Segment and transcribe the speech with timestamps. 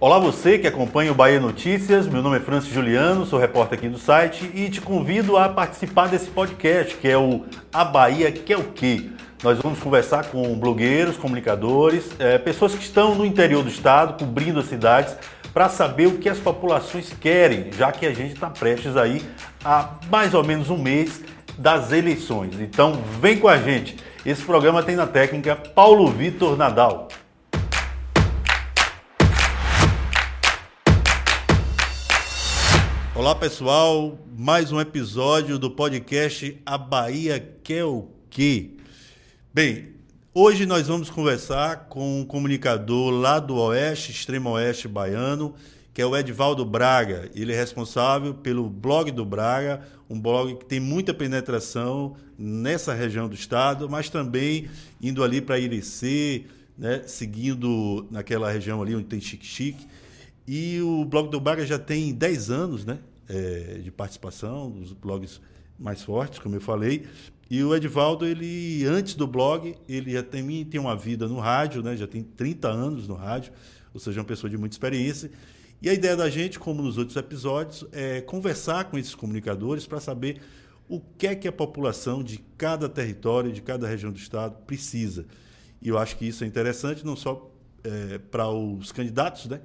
[0.00, 3.86] Olá você que acompanha o Bahia Notícias, meu nome é Francis Juliano, sou repórter aqui
[3.86, 8.56] do site e te convido a participar desse podcast que é o A Bahia Quer
[8.56, 9.10] o Quê?
[9.42, 14.60] Nós vamos conversar com blogueiros, comunicadores, é, pessoas que estão no interior do estado, cobrindo
[14.60, 15.14] as cidades,
[15.52, 19.20] para saber o que as populações querem, já que a gente está prestes aí
[19.62, 21.20] a mais ou menos um mês
[21.58, 22.58] das eleições.
[22.58, 23.98] Então vem com a gente.
[24.24, 27.08] Esse programa tem na técnica Paulo Vitor Nadal.
[33.20, 38.70] Olá pessoal, mais um episódio do podcast A Bahia Quer o Quê?
[39.52, 39.90] Bem,
[40.32, 45.54] hoje nós vamos conversar com um comunicador lá do Oeste, Extremo Oeste Baiano,
[45.92, 47.30] que é o Edvaldo Braga.
[47.34, 53.28] Ele é responsável pelo blog do Braga, um blog que tem muita penetração nessa região
[53.28, 56.46] do estado, mas também indo ali para Irecê,
[56.76, 59.86] né, seguindo naquela região ali onde tem Chique Chique.
[60.48, 62.98] E o blog do Braga já tem 10 anos, né?
[63.30, 65.40] É, de participação, dos blogs
[65.78, 67.06] mais fortes, como eu falei.
[67.48, 71.82] E o Edvaldo, ele antes do blog, ele já tem, tem uma vida no rádio,
[71.82, 71.96] né?
[71.96, 73.52] já tem 30 anos no rádio,
[73.94, 75.30] ou seja, uma pessoa de muita experiência.
[75.80, 79.98] E a ideia da gente, como nos outros episódios, é conversar com esses comunicadores para
[79.98, 80.40] saber
[80.88, 85.24] o que é que a população de cada território, de cada região do estado precisa.
[85.80, 87.50] E eu acho que isso é interessante não só
[87.82, 89.60] é, para os candidatos, né?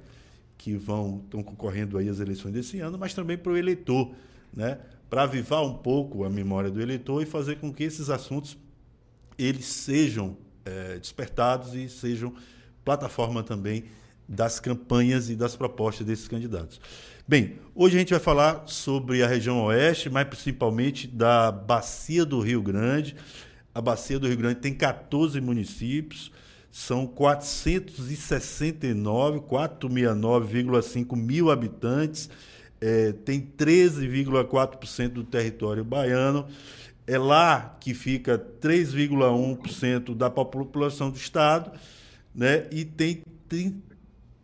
[0.56, 4.12] Que vão estão concorrendo aí às eleições desse ano, mas também para o eleitor,
[4.52, 4.78] né?
[5.08, 8.56] Para avivar um pouco a memória do eleitor e fazer com que esses assuntos
[9.38, 12.34] eles sejam é, despertados e sejam
[12.84, 13.84] plataforma também
[14.28, 16.80] das campanhas e das propostas desses candidatos.
[17.28, 22.40] Bem, hoje a gente vai falar sobre a região oeste, mas principalmente da Bacia do
[22.40, 23.16] Rio Grande.
[23.74, 26.32] A Bacia do Rio Grande tem 14 municípios,
[26.76, 32.28] são 469, 469,5 mil habitantes,
[32.78, 36.46] é, tem 13,4% do território baiano.
[37.06, 41.72] É lá que fica 3,1% da população do estado,
[42.34, 42.66] né?
[42.70, 43.82] E tem, tem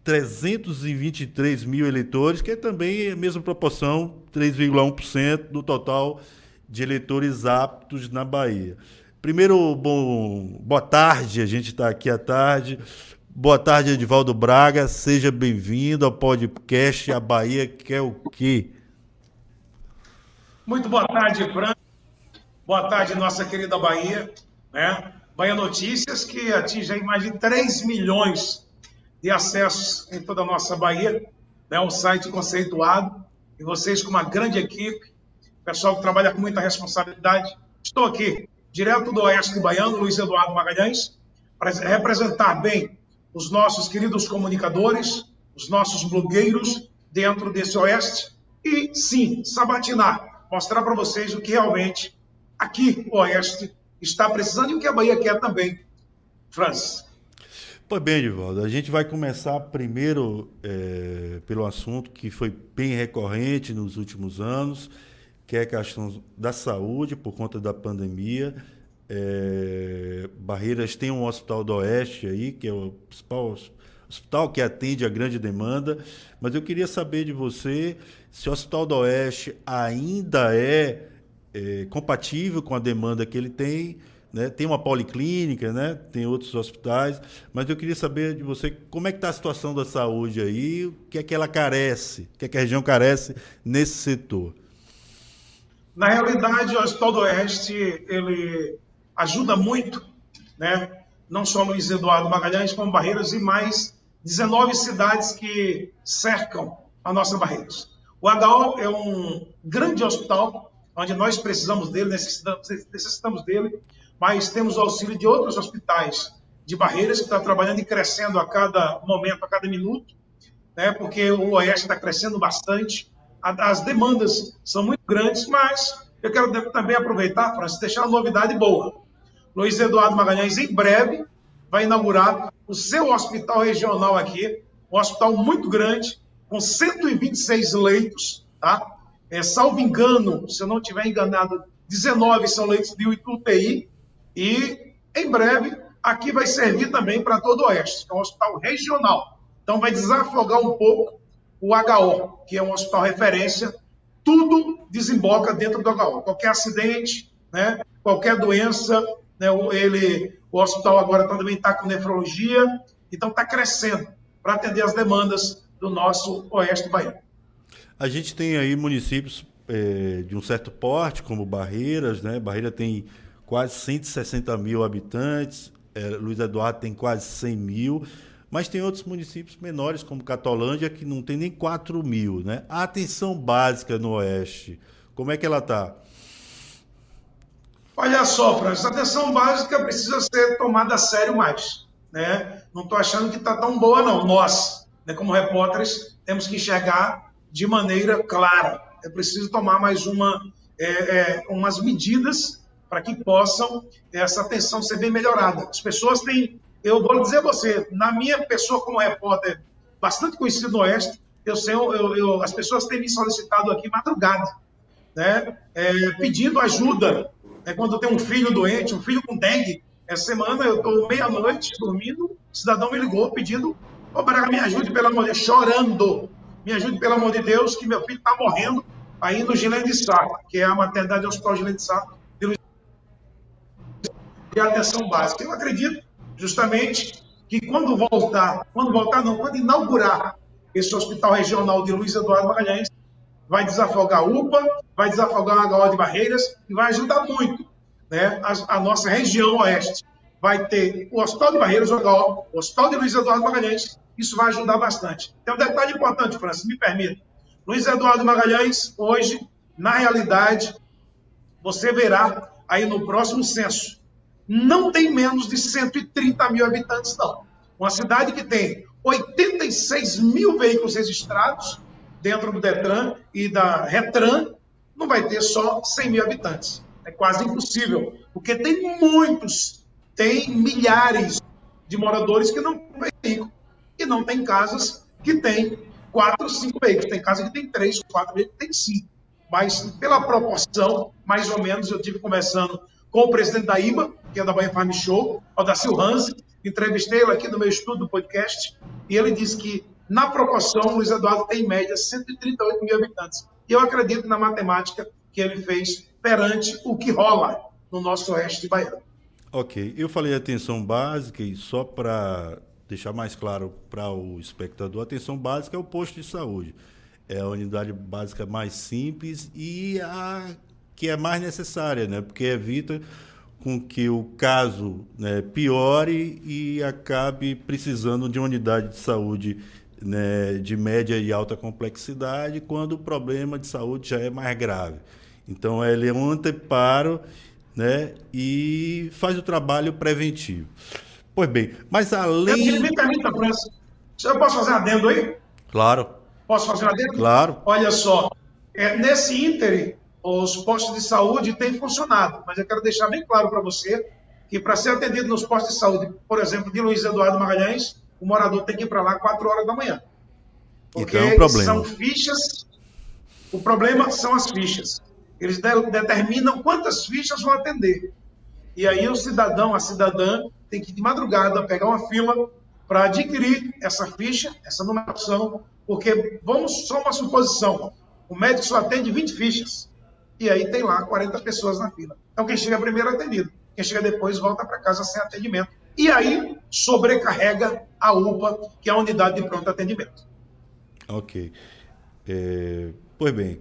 [0.03, 6.23] 323 mil eleitores, que é também a mesma proporção, 3,1% do total
[6.67, 8.79] de eleitores aptos na Bahia.
[9.23, 12.77] Primeiro, bom, boa tarde, a gente está aqui à tarde.
[13.31, 18.73] Boa tarde, Edivaldo Braga, seja bem-vindo ao podcast A Bahia Quer o Quê?
[20.67, 21.73] Muito boa tarde, Fran.
[22.67, 24.29] Boa tarde, nossa querida Bahia.
[24.73, 25.13] Né?
[25.37, 28.69] Bahia Notícias, que atinge mais de 3 milhões
[29.23, 31.11] de acessos em toda a nossa Bahia.
[31.71, 31.81] É né?
[31.81, 33.25] um site conceituado.
[33.57, 35.13] E vocês, com uma grande equipe,
[35.65, 37.57] pessoal que trabalha com muita responsabilidade.
[37.85, 41.17] Estou aqui direto do Oeste Baiano, Luiz Eduardo Magalhães,
[41.59, 42.99] para representar bem
[43.35, 48.33] os nossos queridos comunicadores, os nossos blogueiros dentro desse Oeste
[48.65, 52.17] e, sim, sabatinar, mostrar para vocês o que realmente
[52.59, 55.79] aqui o Oeste está precisando e o que a Bahia quer também.
[56.51, 57.05] Francis.
[57.89, 63.75] Pois bem, Edivaldo, a gente vai começar primeiro é, pelo assunto que foi bem recorrente
[63.75, 64.91] nos últimos anos,
[65.53, 68.55] que é a questão da saúde por conta da pandemia.
[69.07, 73.55] É, Barreiras tem um hospital do Oeste aí, que é o principal
[74.09, 75.99] hospital que atende a grande demanda,
[76.41, 77.99] mas eu queria saber de você
[78.31, 81.11] se o Hospital do Oeste ainda é,
[81.53, 83.99] é compatível com a demanda que ele tem,
[84.33, 84.49] né?
[84.49, 85.99] Tem uma policlínica, né?
[86.11, 87.21] Tem outros hospitais,
[87.53, 90.87] mas eu queria saber de você como é que está a situação da saúde aí,
[90.87, 94.62] o que é que ela carece, o que é que a região carece nesse setor.
[95.95, 97.75] Na realidade, o Hospital do Oeste
[98.09, 98.79] ele
[99.15, 100.05] ajuda muito,
[100.59, 101.03] né?
[101.29, 103.95] não só Luiz Eduardo Magalhães, como Barreiras e mais
[104.25, 107.91] 19 cidades que cercam a nossa Barreiras.
[108.21, 113.81] O HO é um grande hospital, onde nós precisamos dele, necessitamos, dele,
[114.21, 116.33] mas temos o auxílio de outros hospitais
[116.65, 120.15] de Barreiras que está trabalhando e crescendo a cada momento, a cada minuto,
[120.77, 120.93] né?
[120.93, 123.11] porque o Oeste está crescendo bastante
[123.43, 129.03] as demandas são muito grandes, mas eu quero também aproveitar, para deixar uma novidade boa.
[129.55, 131.25] Luiz Eduardo Magalhães, em breve,
[131.69, 138.87] vai inaugurar o seu hospital regional aqui, um hospital muito grande, com 126 leitos, tá?
[139.29, 143.89] É, salvo engano, se eu não estiver enganado, 19 são leitos de UTI,
[144.37, 149.41] e em breve aqui vai servir também para todo o Oeste, é um hospital regional.
[149.63, 151.21] Então vai desafogar um pouco
[151.63, 153.73] o HO, que é um hospital referência,
[154.25, 156.23] tudo desemboca dentro do HO.
[156.23, 159.01] Qualquer acidente, né, qualquer doença,
[159.39, 162.67] né, ele, o hospital agora também está com nefrologia,
[163.13, 164.09] então está crescendo
[164.43, 167.19] para atender as demandas do nosso oeste baiano.
[167.97, 172.41] A gente tem aí municípios é, de um certo porte, como Barreiras, né?
[172.41, 173.05] Barreira tem
[173.47, 178.05] quase 160 mil habitantes, é, Luiz Eduardo tem quase 100 mil,
[178.53, 182.67] mas tem outros municípios menores, como Catolândia, que não tem nem 4 mil, né?
[182.69, 184.79] A atenção básica no Oeste,
[185.15, 185.97] como é que ela está?
[187.97, 191.89] Olha só, Francis, a atenção básica precisa ser tomada a sério mais.
[192.13, 192.63] Né?
[192.75, 194.27] Não estou achando que está tão boa, não.
[194.27, 198.83] Nós, né, como repórteres, temos que enxergar de maneira clara.
[199.03, 200.43] É preciso tomar mais uma,
[200.79, 205.67] é, é, umas medidas para que possam essa atenção ser bem melhorada.
[205.71, 209.63] As pessoas têm, eu vou dizer a você, na minha pessoa como repórter,
[210.01, 214.51] bastante conhecido no Oeste, eu eu, eu, as pessoas têm me solicitado aqui madrugada,
[215.15, 217.31] né, é, pedindo ajuda.
[217.65, 219.85] É quando tem um filho doente, um filho com dengue.
[220.07, 223.77] Essa semana eu estou meia-noite dormindo, o cidadão me ligou pedindo, ô
[224.15, 226.29] oh, Braga, me ajude pelo amor de Deus, chorando.
[226.65, 228.85] Me ajude pelo amor de Deus, que meu filho está morrendo
[229.21, 232.05] aí no Gilene de Sá, que é a maternidade do Hospital Gilene de Sá,
[234.53, 235.45] de atenção básica.
[235.45, 236.05] Eu acredito,
[236.37, 240.37] justamente, que quando voltar, quando voltar não, quando inaugurar
[240.75, 242.89] esse hospital regional de Luiz Eduardo Magalhães,
[243.49, 247.67] vai desafogar a UPA, vai desafogar a HO de Barreiras e vai ajudar muito
[248.11, 250.05] né, a, a, nossa região oeste.
[250.41, 254.37] Vai ter o Hospital de Barreiras, o HO, o Hospital de Luiz Eduardo Magalhães, isso
[254.37, 255.35] vai ajudar bastante.
[255.45, 257.21] Tem um detalhe importante, Francis, me permita.
[257.67, 259.47] Luiz Eduardo Magalhães, hoje,
[259.77, 260.75] na realidade,
[261.63, 264.01] você verá aí no próximo censo,
[264.47, 267.45] não tem menos de 130 mil habitantes, não.
[267.79, 271.81] Uma cidade que tem 86 mil veículos registrados
[272.21, 274.55] dentro do Detran e da Retran,
[274.97, 276.83] não vai ter só 100 mil habitantes.
[277.05, 281.41] É quase impossível, porque tem muitos, tem milhares
[281.89, 283.53] de moradores que não têm veículo.
[283.99, 285.79] E não tem casas que têm
[286.11, 287.11] quatro, cinco veículos.
[287.11, 289.09] Tem casa que tem três, quatro veículos, tem cinco.
[289.53, 294.41] Mas pela proporção, mais ou menos, eu tive conversando com o presidente da IBA, que
[294.41, 296.35] é da Bahia Farm Show, o da Hansi,
[296.65, 298.75] entrevistei ele aqui no meu estudo do podcast,
[299.11, 303.47] e ele disse que, na proporção, Luiz Eduardo tem em média 138 mil habitantes.
[303.69, 307.61] E eu acredito na matemática que ele fez perante o que rola
[307.91, 308.95] no nosso oeste de Bahia.
[309.53, 312.59] Ok, eu falei atenção básica e só para
[312.89, 316.75] deixar mais claro para o espectador, atenção básica é o posto de saúde.
[317.29, 320.51] É a unidade básica mais simples e a
[320.95, 322.21] que é mais necessária, né?
[322.21, 323.01] Porque evita
[323.63, 329.59] com que o caso né, piore e acabe precisando de uma unidade de saúde
[330.01, 334.97] né, de média e alta complexidade quando o problema de saúde já é mais grave.
[335.49, 337.21] Então, ele é um anteparo
[337.75, 340.69] né, e faz o trabalho preventivo.
[341.35, 342.69] Pois bem, mas além.
[342.69, 343.71] Eu, me permita, França.
[344.25, 345.37] Eu posso fazer um adendo aí?
[345.71, 346.22] Claro.
[346.53, 347.15] Posso fazer um adendo?
[347.15, 347.63] Claro.
[347.65, 348.31] Olha só,
[348.75, 353.49] é, nesse ínterim, os postos de saúde têm funcionado, mas eu quero deixar bem claro
[353.49, 354.07] para você
[354.51, 358.27] que para ser atendido nos postos de saúde, por exemplo, de Luiz Eduardo Magalhães, o
[358.27, 360.03] morador tem que ir para lá 4 horas da manhã.
[360.91, 361.65] Porque então é um problema.
[361.65, 362.67] são fichas,
[363.51, 365.01] o problema são as fichas.
[365.41, 368.13] Eles de, determinam quantas fichas vão atender.
[368.77, 372.51] E aí o cidadão, a cidadã, tem que ir de madrugada pegar uma fila
[372.93, 377.91] para adquirir essa ficha, essa numeração, porque vamos só uma suposição.
[378.29, 379.91] O médico só atende 20 fichas.
[380.39, 382.19] E aí tem lá 40 pessoas na fila.
[382.35, 383.51] Então quem chega primeiro é atendido.
[383.75, 385.71] Quem chega depois volta para casa sem atendimento.
[385.97, 390.27] E aí sobrecarrega a UPA, que é a unidade de pronto atendimento.
[391.09, 391.51] Ok.
[392.29, 393.59] É, pois bem,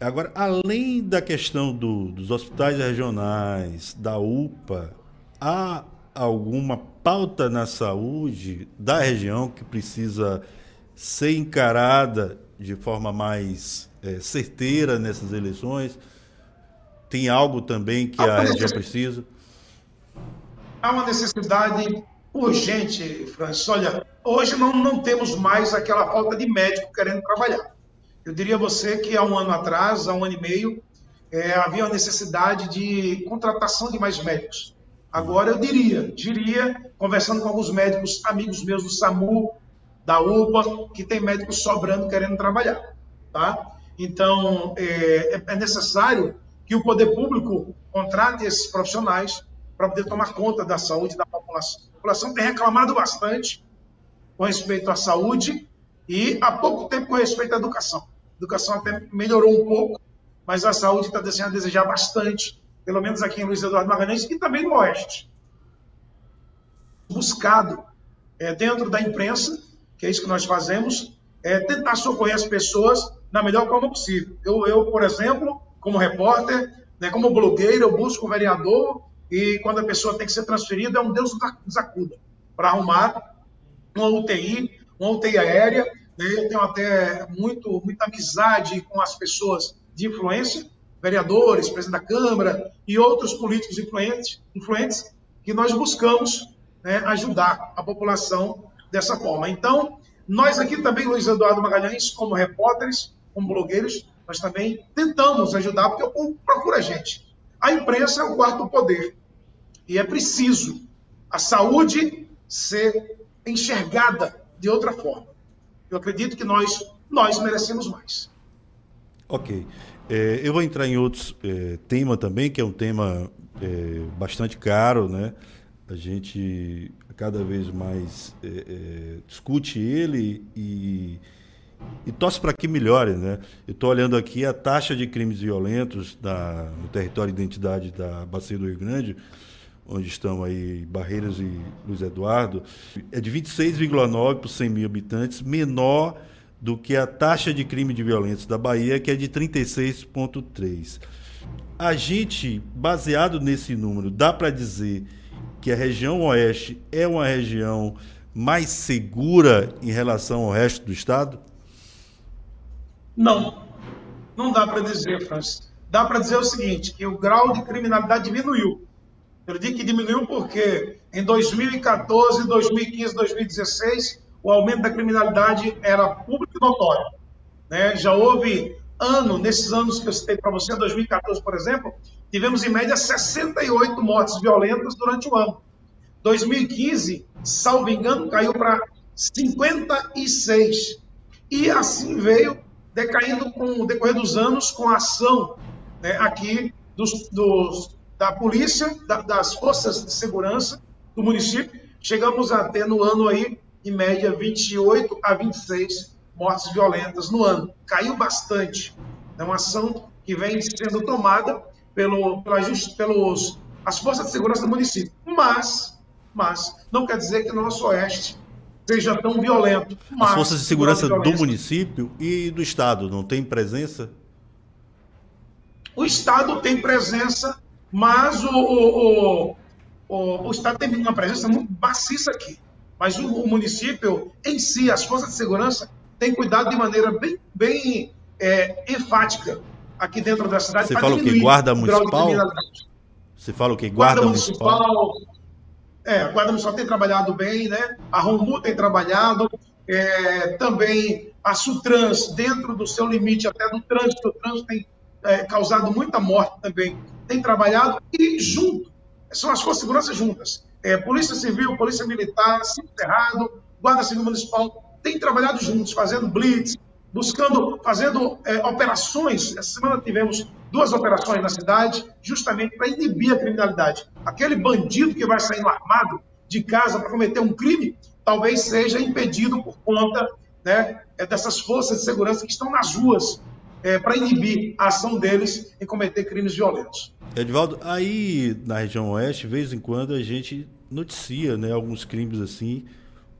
[0.00, 4.96] Agora, além da questão do, dos hospitais regionais, da UPA,
[5.38, 10.42] há alguma pauta na saúde da região que precisa
[10.94, 15.98] ser encarada de forma mais é, certeira nessas eleições?
[17.08, 19.24] Tem algo também que a região precisa?
[20.82, 22.02] Há uma necessidade
[22.32, 23.68] urgente, Francis.
[23.68, 27.74] Olha, hoje não, não temos mais aquela falta de médico querendo trabalhar.
[28.24, 30.82] Eu diria a você que há um ano atrás, há um ano e meio,
[31.32, 34.74] é, havia uma necessidade de contratação de mais médicos.
[35.12, 39.52] Agora eu diria, diria, conversando com alguns médicos, amigos meus do SAMU,
[40.04, 42.94] da UPA, que tem médicos sobrando querendo trabalhar.
[43.32, 43.76] Tá?
[43.98, 49.44] Então, é, é necessário que o poder público contrate esses profissionais
[49.76, 51.82] para poder tomar conta da saúde da população.
[51.88, 53.64] A população tem reclamado bastante
[54.36, 55.68] com respeito à saúde
[56.08, 58.00] e há pouco tempo com respeito à educação.
[58.00, 60.00] A educação até melhorou um pouco,
[60.46, 64.24] mas a saúde está deixando a desejar bastante, pelo menos aqui em Luiz Eduardo Magalhães
[64.24, 65.30] e também no Oeste.
[67.08, 67.82] Buscado
[68.38, 69.62] é, dentro da imprensa,
[69.98, 74.36] que é isso que nós fazemos, é, tentar socorrer as pessoas da melhor forma possível.
[74.44, 79.78] Eu, eu por exemplo, como repórter, né, como blogueiro, eu busco o vereador e quando
[79.78, 81.32] a pessoa tem que ser transferida, é um Deus
[81.64, 82.16] nos acuda
[82.56, 83.36] para arrumar
[83.96, 85.84] uma UTI, uma UTI aérea.
[86.18, 90.66] Né, eu tenho até muito, muita amizade com as pessoas de influência,
[91.02, 97.82] vereadores, presidente da Câmara e outros políticos influentes, influentes que nós buscamos né, ajudar a
[97.82, 99.48] população dessa forma.
[99.48, 105.88] Então, nós aqui também, Luiz Eduardo Magalhães, como repórteres, como blogueiros, nós também tentamos ajudar,
[105.88, 107.34] porque o povo procura a gente.
[107.60, 109.16] A imprensa é o quarto poder.
[109.88, 110.80] E é preciso
[111.30, 115.26] a saúde ser enxergada de outra forma.
[115.90, 118.30] Eu acredito que nós, nós merecemos mais.
[119.28, 119.66] Ok.
[120.12, 123.30] É, eu vou entrar em outros é, tema também, que é um tema
[123.62, 125.32] é, bastante caro, né?
[125.88, 131.20] A gente cada vez mais é, é, discute ele e,
[132.04, 133.38] e torce para que melhore, né?
[133.68, 138.26] Eu estou olhando aqui a taxa de crimes violentos da, no território de identidade da
[138.26, 139.16] Bacia do Rio Grande,
[139.86, 142.64] onde estão aí Barreiras e Luiz Eduardo,
[143.12, 146.20] é de 26,9 por 100 mil habitantes, menor
[146.60, 151.00] do que a taxa de crime de violência da Bahia, que é de 36,3.
[151.78, 155.04] A gente, baseado nesse número, dá para dizer
[155.60, 157.96] que a região oeste é uma região
[158.34, 161.40] mais segura em relação ao resto do estado?
[163.16, 163.62] Não,
[164.36, 165.70] não dá para dizer, Francis.
[165.90, 168.86] Dá para dizer o seguinte, que o grau de criminalidade diminuiu.
[169.46, 176.52] Eu digo que diminuiu porque em 2014, 2015, 2016, o aumento da criminalidade era público
[176.56, 177.04] e notório.
[177.68, 177.96] Né?
[177.96, 181.92] Já houve ano, nesses anos que eu citei para você, 2014, por exemplo,
[182.30, 185.60] tivemos em média 68 mortes violentas durante o ano.
[186.22, 188.78] 2015, salvo engano, caiu para
[189.14, 191.00] 56.
[191.50, 192.58] E assim veio
[192.94, 195.56] decaindo com o decorrer dos anos com a ação
[196.02, 200.82] né, aqui dos, dos, da polícia, da, das forças de segurança
[201.16, 201.80] do município.
[202.00, 207.72] Chegamos a ter no ano aí em média 28 a 26 mortes violentas no ano.
[207.86, 208.94] Caiu bastante.
[209.38, 211.62] É uma ação que vem sendo tomada
[211.94, 212.60] pelo, pela,
[212.96, 215.12] pelos as forças de segurança do município.
[215.24, 215.98] Mas,
[216.34, 218.38] mas não quer dizer que o nosso oeste
[218.86, 219.96] seja tão violento.
[220.20, 224.10] as forças de segurança do município e do estado não tem presença?
[225.94, 227.58] O estado tem presença,
[227.92, 229.56] mas o, o,
[230.08, 232.58] o, o estado tem uma presença muito maciça aqui.
[233.00, 237.38] Mas o, o, município em si, as forças de segurança, têm cuidado de maneira bem,
[237.54, 239.58] bem é, enfática
[239.98, 240.88] aqui dentro da cidade.
[240.88, 241.40] Você fala o que?
[241.40, 242.28] Guarda municipal?
[243.34, 243.88] Você fala o que?
[243.88, 244.78] Guarda, guarda municipal?
[244.78, 245.40] municipal?
[246.04, 247.96] É, a Guarda Municipal tem trabalhado bem, né?
[248.10, 249.50] A Romu tem trabalhado,
[249.86, 254.86] é, também a Sutrans, dentro do seu limite até do trânsito, o trânsito tem
[255.24, 258.90] é, causado muita morte também, tem trabalhado e junto,
[259.30, 264.98] são as forças de segurança juntas é, Polícia Civil, Polícia Militar, Cerrado, Guarda Civil Municipal,
[265.02, 266.76] têm trabalhado juntos, fazendo blitz,
[267.12, 269.56] buscando, fazendo é, operações.
[269.56, 274.06] Essa semana tivemos duas operações na cidade, justamente para inibir a criminalidade.
[274.24, 279.62] Aquele bandido que vai saindo armado de casa para cometer um crime, talvez seja impedido
[279.62, 280.28] por conta
[280.64, 283.40] né, é, dessas forças de segurança que estão nas ruas
[283.82, 287.14] é, para inibir a ação deles em cometer crimes violentos.
[287.36, 292.40] Edvaldo, aí na região oeste, de vez em quando a gente noticia né, alguns crimes
[292.40, 292.84] assim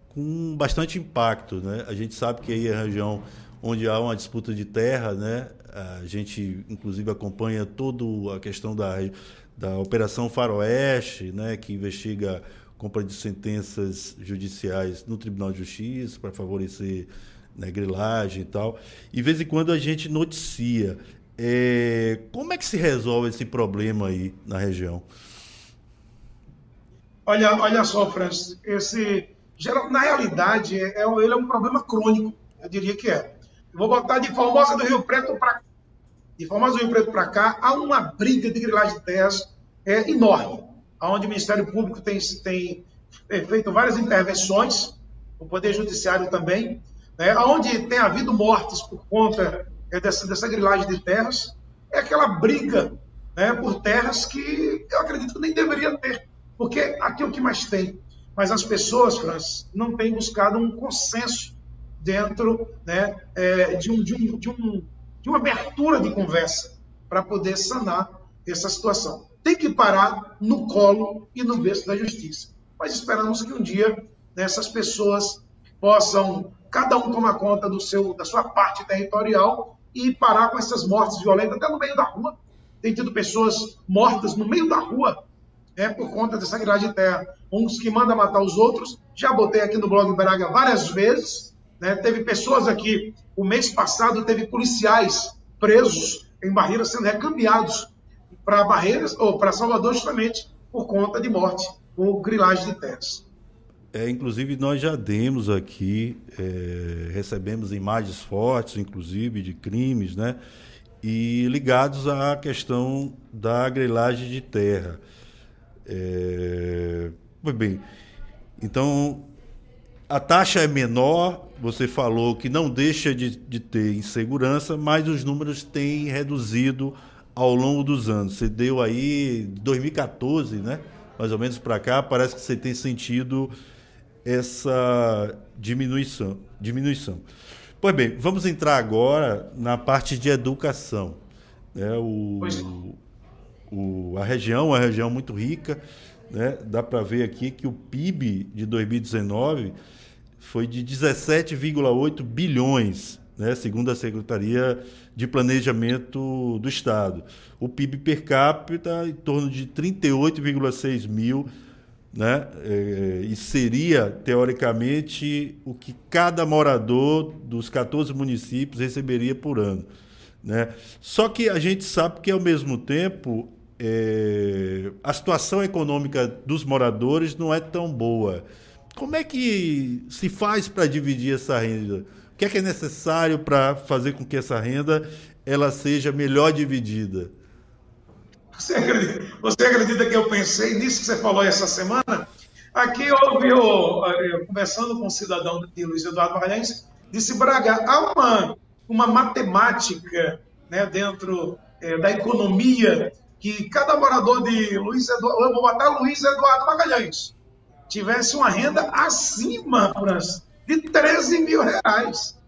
[0.09, 1.57] com bastante impacto.
[1.57, 1.85] Né?
[1.89, 3.23] A gente sabe que aí é a região
[3.63, 5.49] onde há uma disputa de terra, né?
[5.73, 8.97] a gente inclusive acompanha toda a questão da,
[9.57, 11.57] da Operação Faroeste, né?
[11.57, 12.43] que investiga
[12.81, 17.09] compra de sentenças judiciais no Tribunal de Justiça para favorecer
[17.61, 18.79] né, grilagem e tal.
[19.13, 20.99] E de vez em quando a gente noticia.
[21.37, 25.03] É, como é que se resolve esse problema aí na região?
[27.25, 29.29] Olha, olha só, Francis, esse
[29.91, 33.37] na realidade é, é ele é um problema crônico, eu diria que é.
[33.73, 35.61] Eu vou botar de Formosa do Rio Preto para
[36.39, 39.49] de Formosa do Rio Preto para cá há uma briga de grilagem de terras
[39.85, 40.65] é, enorme,
[41.03, 42.85] onde o Ministério Público tem, tem
[43.47, 44.95] feito várias intervenções,
[45.39, 46.83] o Poder Judiciário também,
[47.21, 51.55] né, onde tem havido mortes por conta é, dessa, dessa grilagem de terras,
[51.93, 52.99] é aquela briga
[53.37, 57.39] né, por terras que eu acredito que nem deveria ter, porque aqui é o que
[57.39, 58.01] mais tem.
[58.35, 61.55] Mas as pessoas, Francis, não têm buscado um consenso
[62.01, 64.83] dentro né, é, de, um, de, um, de, um,
[65.21, 68.11] de uma abertura de conversa para poder sanar
[68.49, 69.29] essa situação.
[69.43, 72.49] Tem que parar no colo e no berço da justiça.
[72.79, 73.91] Mas esperamos que um dia
[74.35, 75.45] né, essas pessoas
[75.79, 80.87] possam cada um tomar conta do seu, da sua parte territorial e parar com essas
[80.87, 82.37] mortes violentas, até no meio da rua.
[82.81, 85.25] Tem tido pessoas mortas no meio da rua
[85.77, 87.27] é, por conta dessa grade de terra.
[87.53, 88.99] Uns que mandam matar os outros.
[89.15, 91.55] Já botei aqui no blog Braga várias vezes.
[91.79, 91.97] Né?
[91.97, 97.89] Teve pessoas aqui, o mês passado, teve policiais presos em Barreiras sendo recambiados
[98.45, 103.30] para Barreiras ou para Salvador justamente por conta de morte por grilagem de terras.
[103.93, 110.37] É, inclusive, nós já demos aqui, é, recebemos imagens fortes, inclusive, de crimes, né?
[111.03, 115.01] E ligados à questão da grilagem de terra.
[115.85, 117.11] É,
[117.53, 117.81] bem,
[118.63, 119.25] então,
[120.09, 125.25] a taxa é menor, você falou que não deixa de, de ter insegurança, mas os
[125.25, 126.95] números têm reduzido
[127.35, 128.35] ao longo dos anos.
[128.37, 130.79] Você deu aí 2014, né?
[131.19, 133.51] Mais ou menos para cá, parece que você tem sentido
[134.25, 136.39] essa diminuição.
[136.61, 137.21] diminuição.
[137.81, 141.17] Pois bem, vamos entrar agora na parte de educação.
[141.75, 142.41] É, o,
[143.71, 145.81] o, a região é uma região muito rica.
[146.31, 146.59] Né?
[146.67, 149.73] Dá para ver aqui que o PIB de 2019
[150.39, 153.55] foi de 17,8 bilhões, né?
[153.55, 154.79] segundo a Secretaria
[155.15, 157.25] de Planejamento do Estado.
[157.59, 161.49] O PIB per capita em torno de 38,6 mil
[162.13, 162.49] né?
[162.65, 169.85] É, e seria, teoricamente, o que cada morador dos 14 municípios receberia por ano.
[170.43, 170.69] Né?
[171.01, 173.49] Só que a gente sabe que, ao mesmo tempo,
[173.79, 178.45] é, a situação econômica dos moradores não é tão boa.
[178.97, 182.05] Como é que se faz para dividir essa renda?
[182.33, 185.09] O que é, que é necessário para fazer com que essa renda
[185.47, 187.31] ela seja melhor dividida?
[188.61, 192.29] Você acredita, você acredita que eu pensei nisso que você falou essa semana?
[192.75, 193.49] Aqui houve,
[194.47, 200.85] conversando com um cidadão de Luiz Eduardo Magalhães, disse, Braga, há uma, uma matemática né,
[200.85, 206.67] dentro é, da economia que cada morador de Luiz Eduardo, eu vou botar Luiz Eduardo
[206.67, 207.35] Magalhães,
[207.89, 209.95] tivesse uma renda acima
[210.67, 212.39] de 13 mil reais.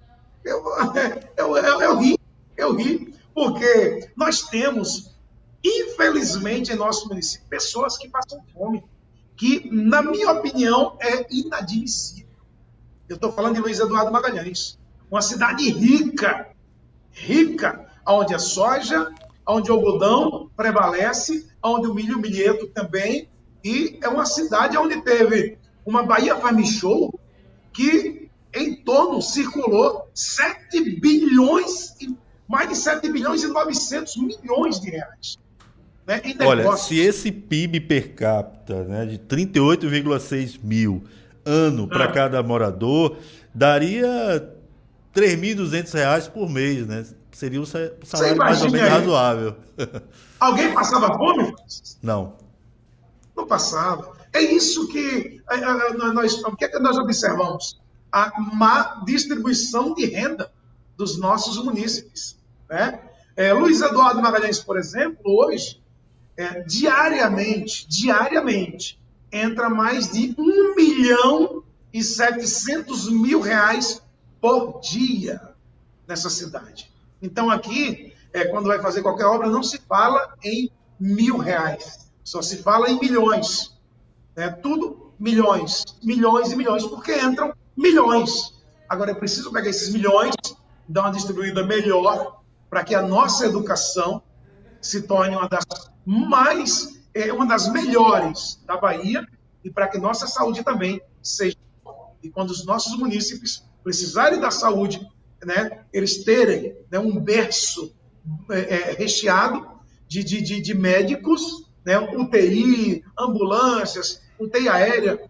[0.45, 0.63] Eu,
[1.39, 2.19] eu, eu, eu ri,
[2.55, 5.12] eu ri, porque nós temos
[5.65, 8.85] infelizmente, em nosso município, pessoas que passam fome,
[9.37, 12.29] que, na minha opinião, é inadmissível.
[13.09, 14.79] Eu estou falando de Luiz Eduardo Magalhães,
[15.11, 16.49] uma cidade rica,
[17.11, 19.13] rica, onde a soja,
[19.47, 23.29] onde o algodão prevalece, onde o milho milheto também,
[23.65, 27.19] e é uma cidade onde teve uma Bahia Farm Show
[27.73, 31.95] que em torno circulou 7 bilhões,
[32.47, 35.39] mais de 7 bilhões e 900 milhões de reais.
[36.07, 36.21] Né?
[36.41, 41.05] Olha, se esse PIB per capita né, de 38,6 mil
[41.45, 42.13] ano para ah.
[42.13, 43.17] cada morador,
[43.55, 44.49] daria
[45.15, 47.05] 3.200 reais por mês, né?
[47.33, 48.93] Seria um salário mais ou menos aí.
[48.93, 49.57] razoável.
[50.39, 51.55] Alguém passava fome?
[52.03, 52.35] Não.
[53.37, 54.13] Não passava.
[54.33, 55.41] É isso que
[56.15, 57.81] nós, o que, é que nós observamos?
[58.11, 60.53] A má distribuição de renda
[60.97, 62.37] dos nossos munícipes.
[62.69, 63.01] Né?
[63.35, 65.82] É, Luiz Eduardo Magalhães, por exemplo, hoje,
[66.37, 68.99] é, diariamente, diariamente,
[69.31, 74.03] entra mais de 1 milhão e 700 mil reais
[74.41, 75.41] por dia
[76.07, 76.91] nessa cidade.
[77.21, 82.43] Então aqui, é, quando vai fazer qualquer obra, não se fala em mil reais, só
[82.43, 83.77] se fala em milhões.
[84.35, 88.61] É tudo milhões, milhões e milhões, porque entram milhões.
[88.89, 90.35] Agora é preciso pegar esses milhões,
[90.89, 94.23] dar uma distribuída melhor para que a nossa educação
[94.81, 95.65] se torne uma das
[96.05, 99.27] mais, é, uma das melhores da Bahia
[99.65, 101.57] e para que nossa saúde também seja.
[102.23, 105.01] E quando os nossos munícipes precisarem da saúde,
[105.45, 107.95] né, eles terem né, um berço
[108.51, 109.67] é, é, recheado
[110.07, 115.29] de, de, de, de médicos, né, UTI, ambulâncias, UTI aérea,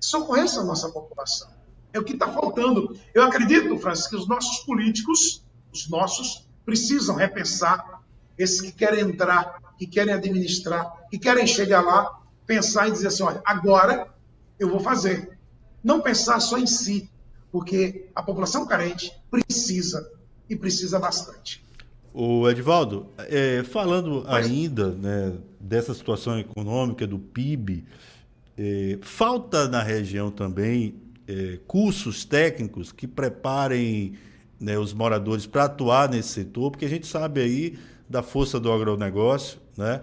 [0.00, 1.48] socorrer essa nossa população.
[1.92, 2.96] É o que está faltando.
[3.14, 8.02] Eu acredito, Francis, que os nossos políticos, os nossos, precisam repensar
[8.38, 13.22] esses que querem entrar, que querem administrar, que querem chegar lá, pensar e dizer assim:
[13.22, 14.08] olha, agora
[14.58, 15.38] eu vou fazer.
[15.82, 17.10] Não pensar só em si,
[17.50, 20.10] porque a população carente precisa
[20.48, 21.64] e precisa bastante.
[22.14, 24.46] O Edvaldo, é, falando Mas...
[24.46, 27.84] ainda né, dessa situação econômica do PIB,
[28.56, 30.94] é, falta na região também
[31.26, 34.14] é, cursos técnicos que preparem
[34.60, 38.70] né, os moradores para atuar nesse setor, porque a gente sabe aí da força do
[38.70, 40.02] agronegócio, né?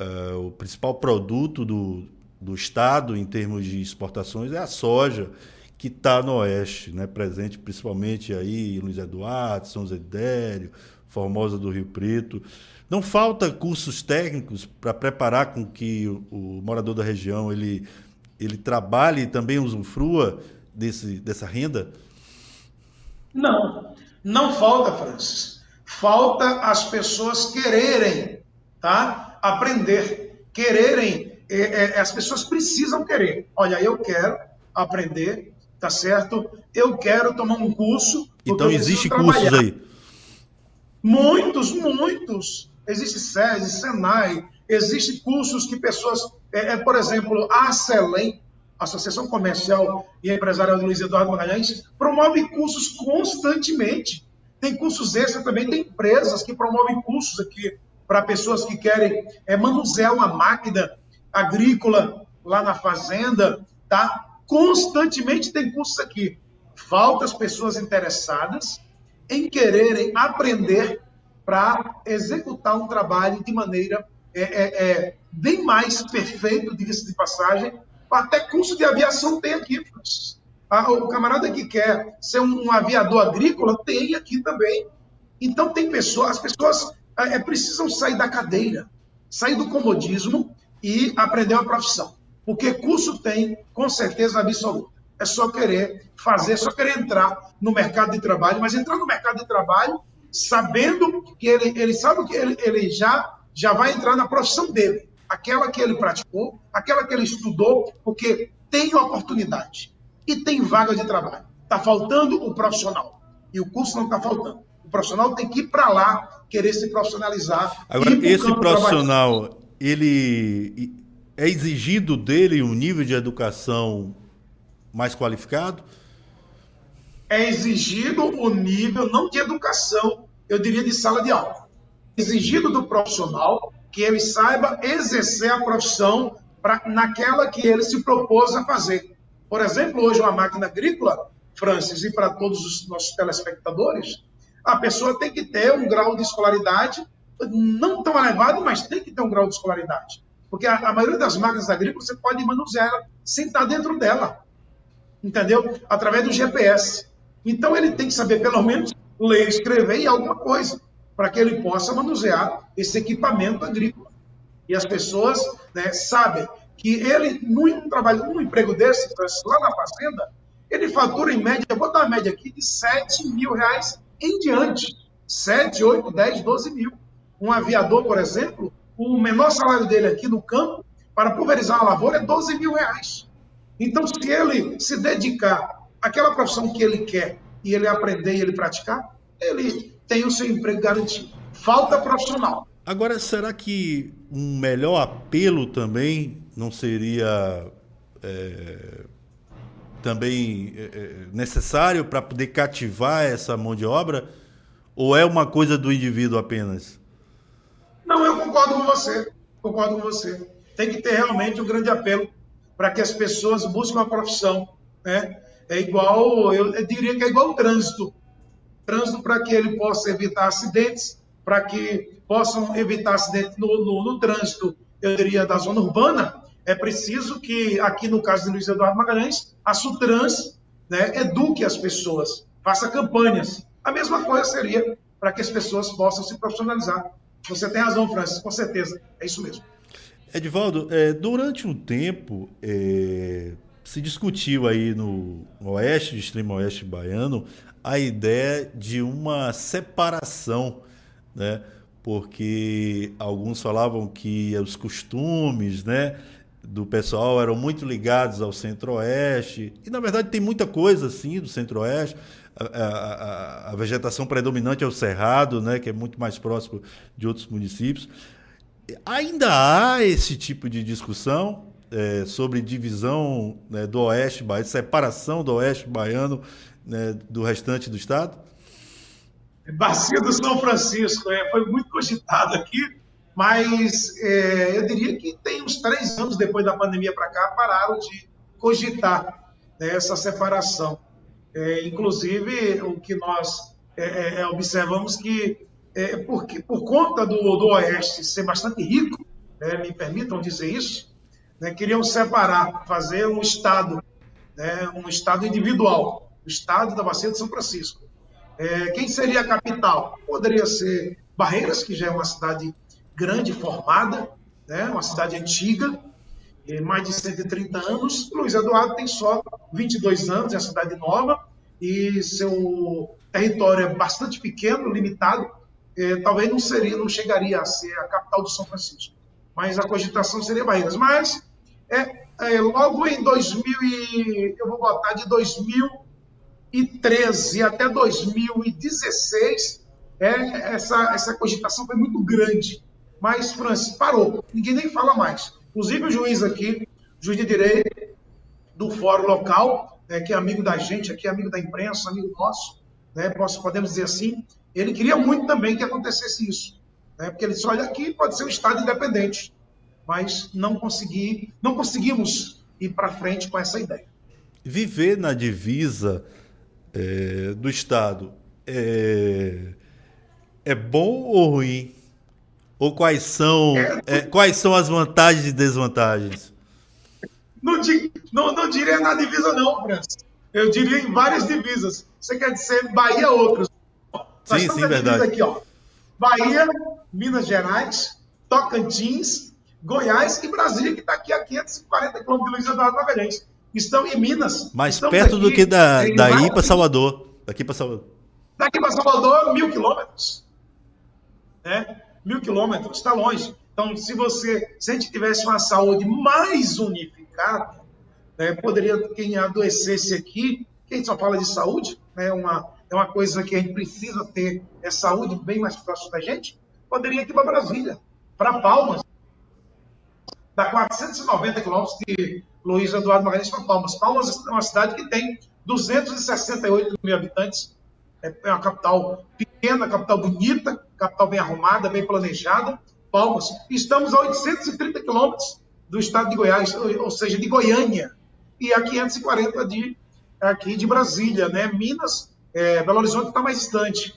[0.00, 2.06] Uh, o principal produto do,
[2.40, 5.30] do Estado em termos de exportações é a soja,
[5.78, 7.06] que está no Oeste, né?
[7.06, 10.70] presente principalmente aí em Luiz Eduardo, São Zedério,
[11.08, 12.42] Formosa do Rio Preto.
[12.88, 17.86] Não falta cursos técnicos para preparar com que o, o, morador da região ele,
[18.38, 20.40] ele trabalhe e também usufrua
[20.74, 21.90] desse, dessa renda?
[23.34, 25.62] Não, não falta, Francis.
[25.84, 28.35] Falta as pessoas quererem
[28.86, 29.36] tá?
[29.42, 31.32] aprender, quererem.
[31.48, 33.48] É, é, as pessoas precisam querer.
[33.56, 34.38] Olha, eu quero
[34.72, 36.48] aprender, tá certo?
[36.72, 38.28] Eu quero tomar um curso.
[38.44, 39.76] Então existe cursos aí.
[41.02, 42.70] Muitos, muitos.
[42.86, 46.20] Existe SESI, Senai, existe cursos que pessoas,
[46.52, 48.40] é, é, por exemplo, a Selem,
[48.78, 54.24] Associação Comercial e Empresarial de Luiz Eduardo Magalhães, promove cursos constantemente.
[54.60, 59.56] Tem cursos extra também, tem empresas que promovem cursos aqui para pessoas que querem é,
[59.56, 60.90] manusear uma máquina
[61.32, 64.38] agrícola lá na fazenda, tá?
[64.46, 66.38] Constantemente tem cursos aqui.
[66.74, 68.80] Falta as pessoas interessadas
[69.28, 71.00] em quererem aprender
[71.44, 77.72] para executar um trabalho de maneira é, é, é, bem mais perfeito, diga-se de passagem.
[78.10, 79.82] Até curso de aviação tem aqui,
[80.68, 84.86] ah, O camarada que quer ser um, aviador agrícola tem aqui também.
[85.40, 88.88] Então tem pessoas, as pessoas é, é, precisam sair da cadeira,
[89.30, 92.16] sair do comodismo e aprender uma profissão.
[92.44, 94.90] Porque curso tem, com certeza absoluta.
[95.18, 99.06] É só querer fazer, é só querer entrar no mercado de trabalho, mas entrar no
[99.06, 100.00] mercado de trabalho
[100.30, 105.08] sabendo que ele, ele sabe que ele, ele já, já vai entrar na profissão dele,
[105.28, 109.94] aquela que ele praticou, aquela que ele estudou, porque tem oportunidade
[110.26, 111.46] e tem vaga de trabalho.
[111.62, 113.20] Está faltando o profissional
[113.52, 114.60] e o curso não está faltando.
[114.84, 117.86] O profissional tem que ir para lá, querer se profissionalizar.
[117.88, 120.94] Agora, esse profissional, ele
[121.36, 124.14] é exigido dele um nível de educação
[124.92, 125.82] mais qualificado?
[127.28, 131.68] É exigido o nível, não de educação, eu diria de sala de aula.
[132.16, 138.54] Exigido do profissional que ele saiba exercer a profissão pra, naquela que ele se propôs
[138.54, 139.16] a fazer.
[139.48, 144.22] Por exemplo, hoje uma máquina agrícola, Francis, e para todos os nossos telespectadores,
[144.66, 147.06] a pessoa tem que ter um grau de escolaridade,
[147.48, 150.24] não tão elevado, mas tem que ter um grau de escolaridade.
[150.50, 152.90] Porque a, a maioria das máquinas agrícolas você pode manusear
[153.24, 154.44] sem estar dentro dela.
[155.22, 155.78] Entendeu?
[155.88, 157.06] Através do GPS.
[157.44, 160.80] Então ele tem que saber, pelo menos, ler, escrever e alguma coisa,
[161.16, 164.10] para que ele possa manusear esse equipamento agrícola.
[164.68, 165.40] E as pessoas
[165.72, 169.14] né, sabem que ele, num trabalho, num emprego desse,
[169.46, 170.32] lá na fazenda,
[170.68, 174.96] ele fatura em média, vou dar uma média aqui, de 7 mil reais em diante.
[175.26, 176.92] 7, 8, 10, 12 mil.
[177.40, 182.18] Um aviador, por exemplo, o menor salário dele aqui no campo, para pulverizar uma lavoura,
[182.18, 183.26] é 12 mil reais.
[183.78, 188.52] Então, se ele se dedicar àquela profissão que ele quer e ele aprender e ele
[188.52, 191.28] praticar, ele tem o seu emprego garantido.
[191.52, 192.66] Falta profissional.
[192.84, 197.70] Agora, será que um melhor apelo também não seria
[198.22, 199.04] é,
[200.06, 204.30] também é, é necessário para poder cativar essa mão de obra?
[204.94, 207.00] Ou é uma coisa do indivíduo apenas?
[208.06, 209.32] Não, eu concordo com você.
[209.60, 210.48] Concordo com você.
[210.76, 212.28] Tem que ter realmente um grande apelo
[212.76, 214.68] para que as pessoas busquem uma profissão.
[215.04, 215.42] Né?
[215.68, 218.14] É igual, eu diria que é igual o trânsito.
[218.86, 224.20] Trânsito para que ele possa evitar acidentes, para que possam evitar acidentes no, no, no,
[224.20, 228.98] trânsito, eu diria, da zona urbana, é preciso que, aqui no caso de Luiz Eduardo
[228.98, 230.58] Magalhães, a Sutrans
[230.90, 233.66] né, eduque as pessoas, faça campanhas.
[233.82, 237.10] A mesma coisa seria para que as pessoas possam se profissionalizar
[237.48, 239.00] você tem razão, Francis, com certeza.
[239.20, 239.64] É isso mesmo.
[240.34, 243.52] Edivaldo, é, durante um tempo é,
[243.84, 247.44] se discutiu aí no oeste, extremo oeste baiano,
[247.82, 250.82] a ideia de uma separação,
[251.34, 251.62] né?
[252.02, 256.18] Porque alguns falavam que os costumes, né?
[256.66, 259.72] Do pessoal eram muito ligados ao centro-oeste.
[259.84, 262.16] E, na verdade, tem muita coisa, assim, do centro-oeste
[262.58, 266.82] a, a, a, vegetação predominante é o cerrado, né, que é muito mais próximo
[267.16, 268.08] de outros municípios.
[269.04, 275.54] Ainda há esse tipo de discussão é, sobre divisão né, do oeste baiano, separação do
[275.54, 276.40] oeste baiano
[276.84, 278.38] né, do restante do estado?
[279.74, 282.78] Bacia do São Francisco, é, foi muito cogitado aqui,
[283.36, 287.98] mas é, eu diria que tem uns três anos depois da pandemia para cá, pararam
[287.98, 288.26] de
[288.58, 290.98] cogitar né, essa separação.
[291.54, 297.36] É, inclusive, o que nós é, é, é observamos que, é, porque, por conta do,
[297.36, 299.26] do Oeste ser bastante rico,
[299.60, 301.14] né, me permitam dizer isso,
[301.60, 304.02] né, queriam separar, fazer um Estado
[304.56, 308.00] né, um estado individual, o estado da Bacia de São Francisco.
[308.58, 310.18] É, quem seria a capital?
[310.26, 312.74] Poderia ser Barreiras, que já é uma cidade
[313.16, 314.30] grande, formada,
[314.68, 315.98] né, uma cidade antiga,
[316.82, 318.28] mais de 130 anos.
[318.32, 319.40] Luiz Eduardo tem só
[319.72, 321.46] 22 anos, é uma cidade nova,
[321.80, 325.48] e seu território é bastante pequeno, limitado,
[325.96, 329.14] é, talvez não seria, não chegaria a ser a capital do São Francisco.
[329.54, 330.96] Mas a cogitação seria Barreiras.
[330.96, 331.40] Mas
[331.88, 339.86] é, é, logo em 2000 e, eu vou botar de 2013 até 2016,
[340.18, 342.84] é, essa, essa cogitação foi muito grande.
[343.20, 344.44] Mas, Francis, parou.
[344.52, 345.54] Ninguém nem fala mais.
[345.70, 346.88] Inclusive o juiz aqui,
[347.20, 348.14] juiz de direito
[348.74, 352.82] do fórum local, é, que é amigo da gente aqui, amigo da imprensa, amigo nosso,
[353.14, 353.30] né,
[353.62, 356.80] podemos dizer assim, ele queria muito também que acontecesse isso.
[357.18, 359.52] Né, porque ele disse, olha, aqui pode ser um Estado independente
[360.06, 364.04] mas não consegui, não conseguimos ir para frente com essa ideia.
[364.64, 366.24] Viver na divisa
[366.92, 368.32] é, do Estado
[368.66, 369.72] é,
[370.64, 371.94] é bom ou ruim?
[372.78, 376.52] Ou quais são, é, é quais são as vantagens e desvantagens?
[377.62, 377.80] Não,
[378.32, 380.18] não, não diria na divisa, não, Francis.
[380.52, 382.06] Eu diria em várias divisas.
[382.20, 383.68] Você quer dizer Bahia outros?
[384.44, 385.24] sim, sim, verdade.
[385.24, 385.60] Aqui, ó.
[386.18, 386.66] Bahia,
[387.12, 392.96] Minas Gerais, Tocantins, Goiás e Brasília, que está aqui a 540 quilômetros de Luiz Eduardo
[392.96, 393.46] Magalhães.
[393.74, 394.72] Estão em Minas.
[394.72, 397.26] Mais perto do que da, daí para Salvador.
[397.44, 398.04] Daqui para Salvador.
[398.56, 400.44] Daqui para Salvador, mil quilômetros.
[401.62, 402.00] Né?
[402.26, 403.54] Mil quilômetros, está longe.
[403.72, 407.80] Então, se você, se a gente tivesse uma saúde mais unificada,
[408.36, 413.44] né, poderia, quem adoecesse aqui, quem só fala de saúde, né, uma, é uma coisa
[413.44, 416.58] que a gente precisa ter, é saúde bem mais próxima da gente,
[416.90, 417.96] poderia ir para Brasília,
[418.36, 419.02] para Palmas,
[420.56, 423.94] dá 490 quilômetros de Luiz Eduardo Magalhães para Palmas.
[423.94, 427.76] Palmas é uma cidade que tem 268 mil habitantes.
[428.20, 432.78] É, é uma capital pequena, capital bonita, capital bem arrumada, bem planejada.
[433.10, 433.48] Palmas.
[433.70, 438.12] Estamos a 830 quilômetros do estado de Goiás, ou seja, de Goiânia,
[438.60, 439.96] e a 540 de
[440.40, 441.66] aqui de Brasília, né?
[441.72, 444.14] Minas, é, Belo Horizonte está mais distante.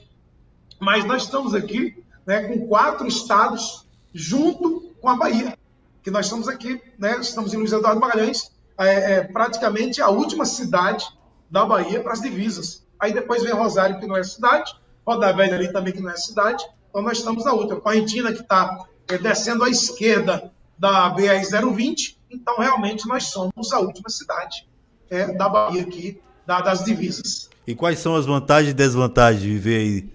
[0.79, 5.57] Mas nós estamos aqui né, com quatro estados junto com a Bahia
[6.01, 7.17] que nós estamos aqui, né?
[7.19, 11.05] Estamos em Luiz Eduardo Magalhães, é, é praticamente a última cidade
[11.49, 12.85] da Bahia para as divisas.
[12.99, 14.73] Aí depois vem Rosário, que não é cidade,
[15.09, 16.63] Roda Velha ali também, que não é cidade.
[16.87, 17.81] Então nós estamos na última.
[17.81, 22.15] Correntina, que está é, descendo à esquerda da BR-020.
[22.29, 24.69] Então realmente nós somos a última cidade
[25.09, 27.49] é, da Bahia aqui, da, das divisas.
[27.65, 30.13] E quais são as vantagens e desvantagens de viver aí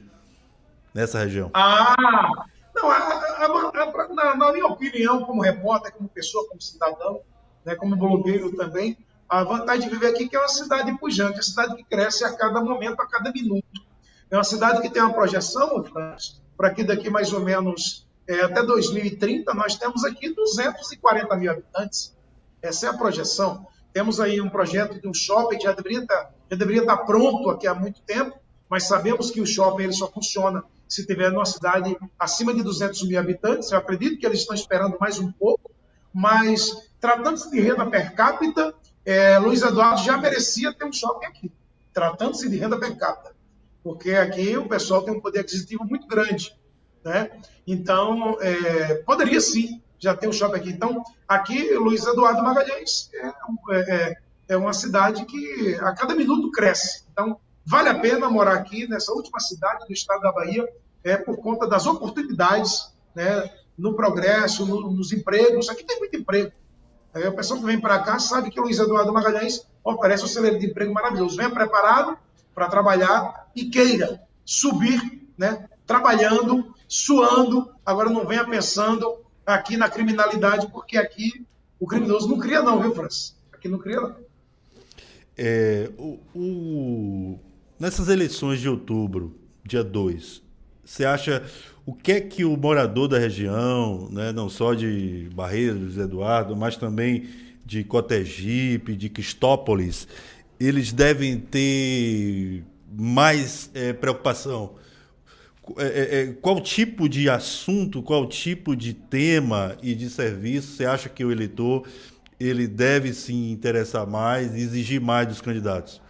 [0.95, 1.51] nessa região?
[1.53, 1.97] Ah,
[2.73, 7.21] não, a, a, a, na, na, minha opinião, como repórter, como pessoa, como cidadão,
[7.65, 8.97] né, como blogueiro também,
[9.29, 11.85] a vantagem de viver aqui é que é uma cidade pujante, é uma cidade que
[11.85, 13.84] cresce a cada momento, a cada minuto.
[14.35, 15.85] É uma cidade que tem uma projeção,
[16.57, 22.13] para que daqui mais ou menos é, até 2030 nós temos aqui 240 mil habitantes.
[22.61, 23.65] Essa é a projeção.
[23.93, 27.05] Temos aí um projeto de um shopping que já deveria tá, já deveria estar tá
[27.05, 28.37] pronto aqui há muito tempo,
[28.69, 33.07] mas sabemos que o shopping ele só funciona se tiver numa cidade acima de 200
[33.07, 33.71] mil habitantes.
[33.71, 35.71] Eu acredito que eles estão esperando mais um pouco,
[36.13, 38.75] mas tratando-se de renda per capita,
[39.07, 41.53] é, Luiz Eduardo já merecia ter um shopping aqui,
[41.93, 43.34] tratando-se de renda per capita,
[43.85, 46.57] porque aqui o pessoal tem um poder aquisitivo muito grande.
[47.05, 47.31] Né?
[47.67, 50.71] Então, é, poderia sim já ter um shopping aqui.
[50.71, 54.17] Então, aqui, Luiz Eduardo Magalhães é, é, é,
[54.49, 57.05] é uma cidade que a cada minuto cresce.
[57.13, 60.67] Então, vale a pena morar aqui, nessa última cidade do estado da Bahia,
[61.05, 65.69] é, por conta das oportunidades né, no progresso, no, nos empregos.
[65.69, 66.51] Aqui tem muito emprego.
[67.13, 70.59] É, o pessoal que vem para cá sabe que Luiz Eduardo Magalhães oferece um celeiro
[70.59, 71.37] de emprego maravilhoso.
[71.37, 72.19] Venha preparado
[72.55, 77.71] para trabalhar e queira subir, né, trabalhando, suando.
[77.85, 81.45] Agora não venha pensando aqui na criminalidade, porque aqui
[81.79, 83.37] o criminoso não cria não, viu, Francis?
[83.53, 84.17] Aqui não cria não.
[85.37, 87.39] É, o, o,
[87.79, 90.43] nessas eleições de outubro, dia 2,
[90.85, 91.45] você acha
[91.85, 96.77] o que é que o morador da região, né, não só de Barreiros, Eduardo, mas
[96.77, 97.29] também
[97.65, 100.07] de Cotegipe, de Cristópolis,
[100.59, 104.75] eles devem ter mais é, preocupação?
[105.79, 110.85] É, é, é, qual tipo de assunto, qual tipo de tema e de serviço você
[110.85, 111.87] acha que o eleitor
[112.39, 116.03] ele deve se interessar mais e exigir mais dos candidatos?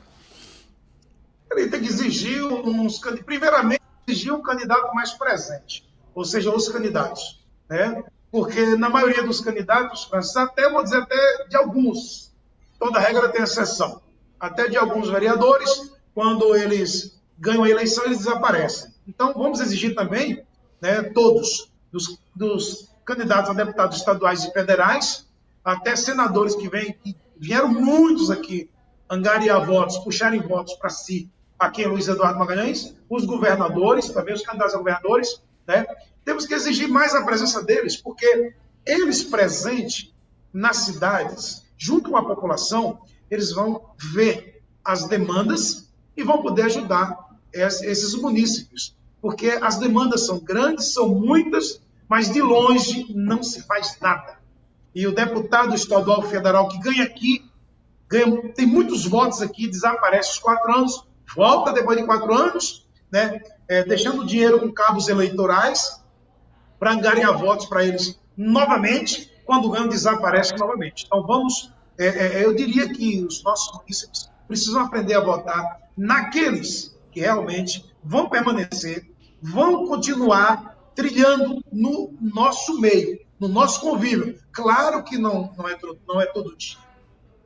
[1.53, 7.45] Ele tem que exigir uns primeiramente exigir um candidato mais presente, ou seja, os candidatos.
[7.69, 8.03] Né?
[8.31, 12.33] Porque na maioria dos candidatos, até vou dizer até de alguns,
[12.79, 14.03] toda regra tem exceção.
[14.45, 18.93] Até de alguns vereadores, quando eles ganham a eleição, eles desaparecem.
[19.09, 20.45] Então, vamos exigir também,
[20.83, 25.27] né, todos, dos, dos candidatos a deputados estaduais e federais,
[25.65, 28.71] até senadores que vêm, que vieram muitos aqui
[29.09, 34.43] angariar votos, puxarem votos para si, aqui em Luiz Eduardo Magalhães, os governadores, também os
[34.43, 35.87] candidatos a governadores, né?
[36.23, 38.55] Temos que exigir mais a presença deles, porque
[38.85, 40.13] eles presentes
[40.53, 43.01] nas cidades, junto com a população,
[43.35, 47.19] eles vão ver as demandas e vão poder ajudar
[47.53, 48.95] esses munícipes.
[49.21, 54.39] Porque as demandas são grandes, são muitas, mas de longe não se faz nada.
[54.95, 57.45] E o deputado estadual federal que ganha aqui,
[58.09, 63.41] ganha, tem muitos votos aqui, desaparece os quatro anos, volta depois de quatro anos, né,
[63.67, 66.03] é, deixando dinheiro com cabos eleitorais
[66.79, 71.05] para angariar votos para eles novamente, quando ganham, desaparece novamente.
[71.07, 76.97] Então, vamos, é, é, eu diria que os nossos municípios precisam aprender a votar naqueles
[77.11, 79.09] que realmente vão permanecer,
[79.41, 84.39] vão continuar trilhando no nosso meio, no nosso convívio.
[84.53, 86.79] Claro que não, não, é, não é todo dia,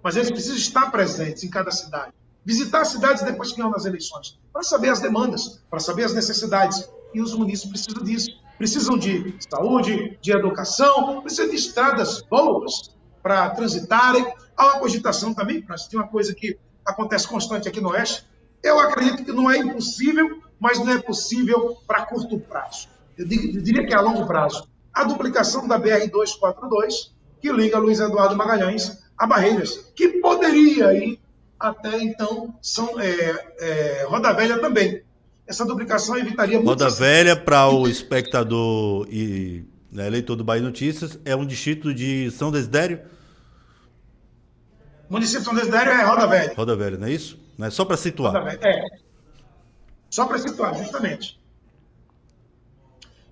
[0.02, 2.12] mas eles precisam estar presentes em cada cidade.
[2.44, 6.14] Visitar as cidades depois que ganham nas eleições, para saber as demandas, para saber as
[6.14, 6.88] necessidades.
[7.12, 8.30] E os municípios precisam disso.
[8.56, 12.97] Precisam de saúde, de educação, precisam de estradas boas
[13.28, 14.26] para transitarem.
[14.56, 18.26] Há uma cogitação também, para tem uma coisa que acontece constante aqui no Oeste.
[18.62, 22.88] Eu acredito que não é impossível, mas não é possível para curto prazo.
[23.18, 27.10] Eu diria que é a longo prazo a duplicação da BR-242,
[27.40, 31.20] que liga Luiz Eduardo Magalhães a Barreiras, que poderia ir
[31.60, 35.02] até então São, é, é, Roda Velha também.
[35.46, 36.68] Essa duplicação evitaria muito.
[36.68, 42.30] Roda Velha, para o espectador e né, eleitor do Bahia Notícias, é um distrito de
[42.32, 43.00] São Desidério?
[45.08, 46.54] Município de São Desidério é Roda Velha.
[46.54, 47.38] Roda Velha, não é isso?
[47.56, 48.32] Não é só para situar.
[48.32, 48.84] Roda Velha, é.
[50.10, 51.38] Só para situar, justamente.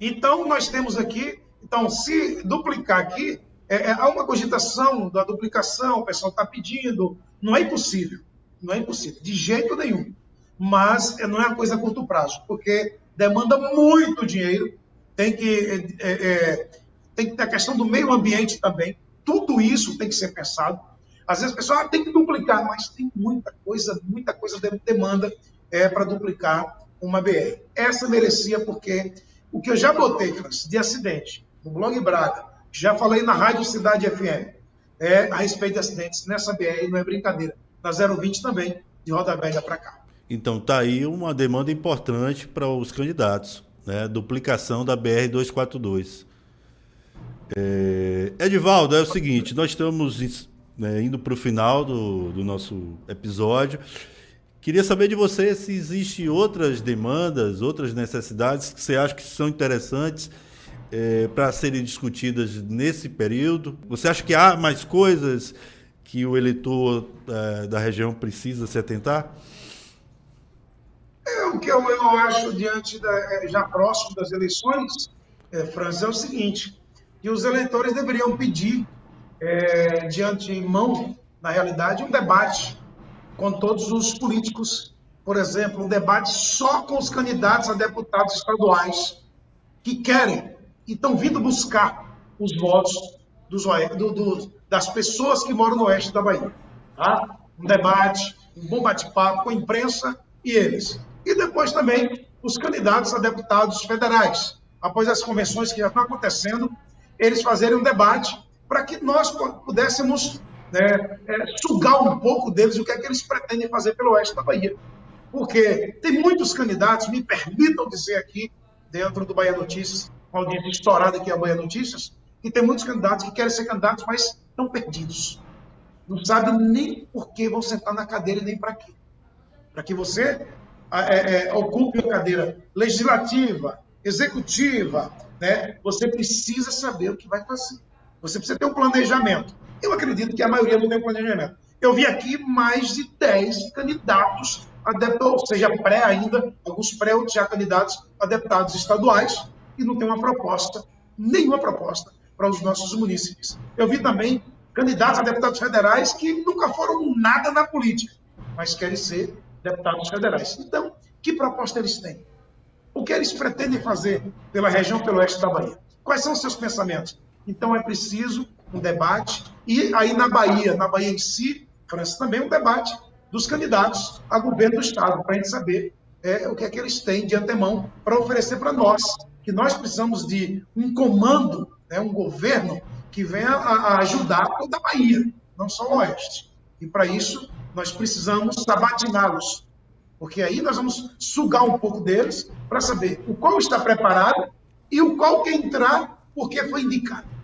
[0.01, 5.99] Então, nós temos aqui então, se duplicar aqui, é, é, há uma cogitação da duplicação,
[5.99, 8.21] o pessoal está pedindo, não é impossível,
[8.63, 10.15] não é impossível, de jeito nenhum.
[10.57, 14.79] Mas é, não é uma coisa a curto prazo, porque demanda muito dinheiro,
[15.17, 16.71] tem que, é, é,
[17.17, 20.79] tem que ter a questão do meio ambiente também, tudo isso tem que ser pensado.
[21.27, 24.81] Às vezes o pessoal ah, tem que duplicar, mas tem muita coisa, muita coisa de
[24.85, 25.33] demanda
[25.71, 27.59] é, para duplicar uma BR.
[27.75, 29.13] Essa merecia, porque
[29.51, 30.35] o que eu já botei,
[30.69, 34.55] de acidente, no Blog Braga, já falei na Rádio Cidade FM,
[35.01, 37.57] é, a respeito de acidentes nessa BR, não é brincadeira.
[37.83, 40.01] Na 020 também, de Roda Velha para cá.
[40.29, 44.09] Então, tá aí uma demanda importante para os candidatos, né?
[44.09, 46.25] Duplicação da BR-242.
[47.57, 48.33] É...
[48.41, 53.81] Edivaldo, é o seguinte, nós estamos né, indo para o final do, do nosso episódio.
[54.61, 59.49] Queria saber de você se existem outras demandas, outras necessidades que você acha que são
[59.49, 60.31] interessantes
[60.91, 63.79] é, para serem discutidas nesse período?
[63.89, 65.55] Você acha que há mais coisas
[66.03, 69.33] que o eleitor é, da região precisa se atentar?
[71.27, 75.11] É, o que eu, eu acho diante da, é, já próximo das eleições,
[75.51, 76.81] é, Franz, é o seguinte,
[77.21, 78.87] que os eleitores deveriam pedir
[79.41, 82.79] é, de antemão, na realidade, um debate
[83.37, 84.95] com todos os políticos,
[85.25, 89.23] por exemplo, um debate só com os candidatos a deputados estaduais
[89.83, 90.55] que querem
[90.87, 92.95] e estão vindo buscar os votos
[93.49, 93.65] dos,
[93.97, 96.53] do, do, das pessoas que moram no oeste da Bahia.
[96.97, 97.39] Tá?
[97.59, 101.01] Um debate, um bom bate-papo com a imprensa e eles.
[101.25, 104.59] E depois também os candidatos a deputados federais.
[104.81, 106.71] Após as convenções que já estão acontecendo,
[107.19, 109.31] eles fazerem um debate para que nós
[109.65, 110.41] pudéssemos
[110.73, 114.35] né, é, sugar um pouco deles o que é que eles pretendem fazer pelo oeste
[114.35, 114.75] da Bahia.
[115.31, 118.51] Porque tem muitos candidatos, me permitam dizer aqui,
[118.91, 123.25] dentro do Bahia Notícias, uma audiência estourada aqui a Bahia Notícias, que tem muitos candidatos
[123.25, 125.41] que querem ser candidatos, mas estão perdidos.
[126.09, 128.93] Não sabem nem por que vão sentar na cadeira e nem para quê.
[129.73, 130.47] Para que você
[130.93, 135.79] é, é, ocupe a cadeira legislativa, executiva, né?
[135.83, 137.79] você precisa saber o que vai fazer.
[138.23, 139.55] Você precisa ter um planejamento.
[139.83, 141.57] Eu acredito que a maioria não tem um planejamento.
[141.81, 147.13] Eu vi aqui mais de 10 candidatos a deputados, ou seja, pré ainda, alguns pré
[147.33, 149.47] já candidatos a deputados estaduais,
[149.77, 150.83] e não tem uma proposta,
[151.19, 153.59] nenhuma proposta para os nossos munícipes.
[153.77, 154.43] Eu vi também
[154.73, 158.15] candidatos a deputados federais que nunca foram nada na política,
[158.57, 160.59] mas querem ser deputados federais.
[160.61, 162.25] Então, que proposta eles têm?
[162.95, 165.79] O que eles pretendem fazer pela região, pelo oeste da Bahia?
[166.05, 167.19] Quais são os seus pensamentos?
[167.47, 169.45] Então, é preciso um debate.
[169.67, 172.97] E aí, na Bahia, na Bahia em si, França, também um debate
[173.31, 176.79] dos candidatos a governo do Estado, para a gente saber é, o que é que
[176.79, 179.03] eles têm de antemão para oferecer para nós,
[179.43, 182.81] que nós precisamos de um comando, né, um governo
[183.11, 185.25] que venha a, a ajudar toda a Bahia,
[185.57, 186.53] não só o Oeste.
[186.81, 189.67] E para isso, nós precisamos sabatiná-los,
[190.19, 194.49] porque aí nós vamos sugar um pouco deles para saber o qual está preparado
[194.91, 197.36] e o qual quer entrar porque foi indicado.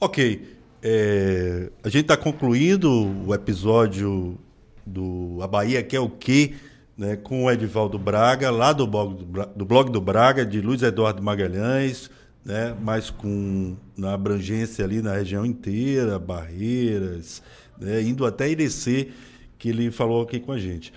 [0.00, 0.56] Ok.
[0.82, 2.90] É, a gente está concluindo
[3.26, 4.38] o episódio
[4.84, 6.54] do A Bahia Quer o Quê,
[6.96, 9.14] né, com o Edivaldo Braga, lá do blog
[9.54, 12.10] do, blog do Braga, de Luiz Eduardo Magalhães,
[12.44, 17.42] né, mas com na abrangência ali na região inteira, Barreiras,
[17.78, 19.08] né, indo até Irecê,
[19.58, 20.92] que ele falou aqui com a gente.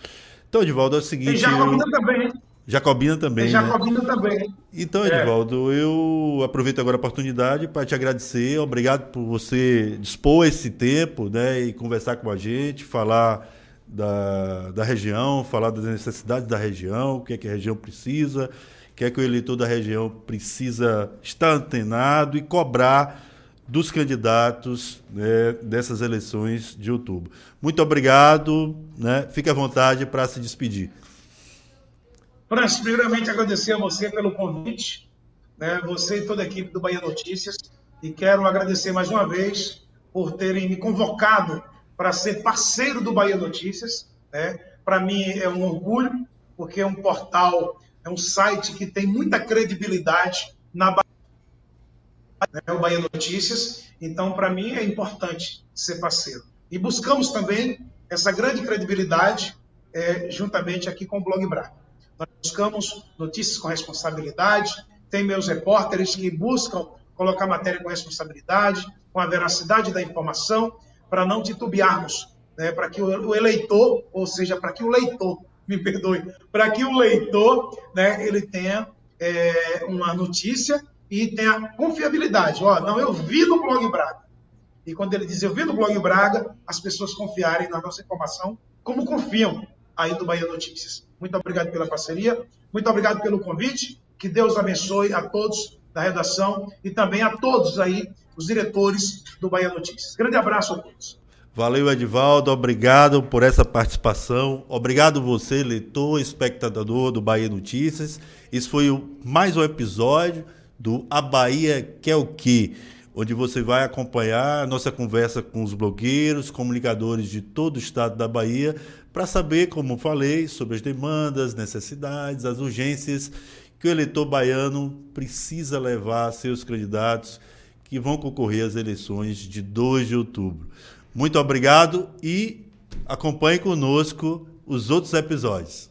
[0.48, 1.34] Então, Edivaldo, é o seguinte.
[1.34, 1.92] E Jacobina eu...
[1.92, 2.32] também.
[2.70, 3.48] Jacobina também.
[3.48, 4.06] E Jacobina né?
[4.06, 4.54] também.
[4.72, 5.08] Então, é.
[5.08, 5.82] Edivaldo, é.
[5.82, 8.60] eu aproveito agora a oportunidade para te agradecer.
[8.60, 13.50] Obrigado por você dispor esse tempo né, e conversar com a gente, falar
[13.88, 18.52] da, da região, falar das necessidades da região, o que é que a região precisa,
[18.92, 23.26] o que é que o eleitor da região precisa estar antenado e cobrar
[23.68, 27.32] dos candidatos né, dessas eleições de outubro.
[27.60, 29.28] Muito obrigado, né?
[29.32, 30.92] fique à vontade para se despedir.
[32.50, 35.08] Francis, primeiramente agradecer a você pelo convite,
[35.56, 37.56] né, você e toda a equipe do Bahia Notícias,
[38.02, 41.64] e quero agradecer mais uma vez por terem me convocado
[41.96, 44.10] para ser parceiro do Bahia Notícias.
[44.34, 44.58] Né?
[44.84, 46.28] Para mim é um orgulho,
[46.58, 51.06] porque é um portal, é um site que tem muita credibilidade na Bahia
[52.52, 53.84] né, o Bahia Notícias.
[54.02, 56.44] Então, para mim, é importante ser parceiro.
[56.72, 59.56] E buscamos também essa grande credibilidade
[59.94, 61.79] é, juntamente aqui com o Blog Braga.
[62.20, 64.74] Nós buscamos notícias com responsabilidade,
[65.10, 70.76] tem meus repórteres que buscam colocar matéria com responsabilidade, com a veracidade da informação,
[71.10, 75.78] para não titubearmos, né, para que o eleitor, ou seja, para que o leitor, me
[75.78, 78.88] perdoe, para que o leitor né, ele tenha
[79.20, 82.64] é, uma notícia e tem a confiabilidade.
[82.64, 84.24] Ó, não, eu vi no Blog Braga.
[84.86, 88.58] E quando ele diz eu vi no Blog Braga, as pessoas confiarem na nossa informação,
[88.84, 89.66] como confiam
[90.00, 91.06] aí do Bahia Notícias.
[91.20, 92.42] Muito obrigado pela parceria,
[92.72, 94.02] muito obrigado pelo convite.
[94.18, 99.50] Que Deus abençoe a todos da redação e também a todos aí, os diretores do
[99.50, 100.16] Bahia Notícias.
[100.16, 101.20] Grande abraço a todos.
[101.54, 102.52] Valeu, Edivaldo.
[102.52, 104.64] Obrigado por essa participação.
[104.70, 108.20] Obrigado você, leitor, espectador do Bahia Notícias.
[108.52, 108.88] Esse foi
[109.24, 110.46] mais um episódio
[110.78, 112.74] do A Bahia Quer o Quê?
[113.16, 118.16] Onde você vai acompanhar a nossa conversa com os blogueiros, comunicadores de todo o estado
[118.16, 118.76] da Bahia,
[119.12, 123.32] para saber, como falei, sobre as demandas, necessidades, as urgências
[123.80, 127.40] que o eleitor baiano precisa levar a seus candidatos
[127.86, 130.68] que vão concorrer às eleições de 2 de outubro.
[131.16, 132.66] Muito obrigado e
[133.06, 135.90] acompanhe conosco os outros episódios.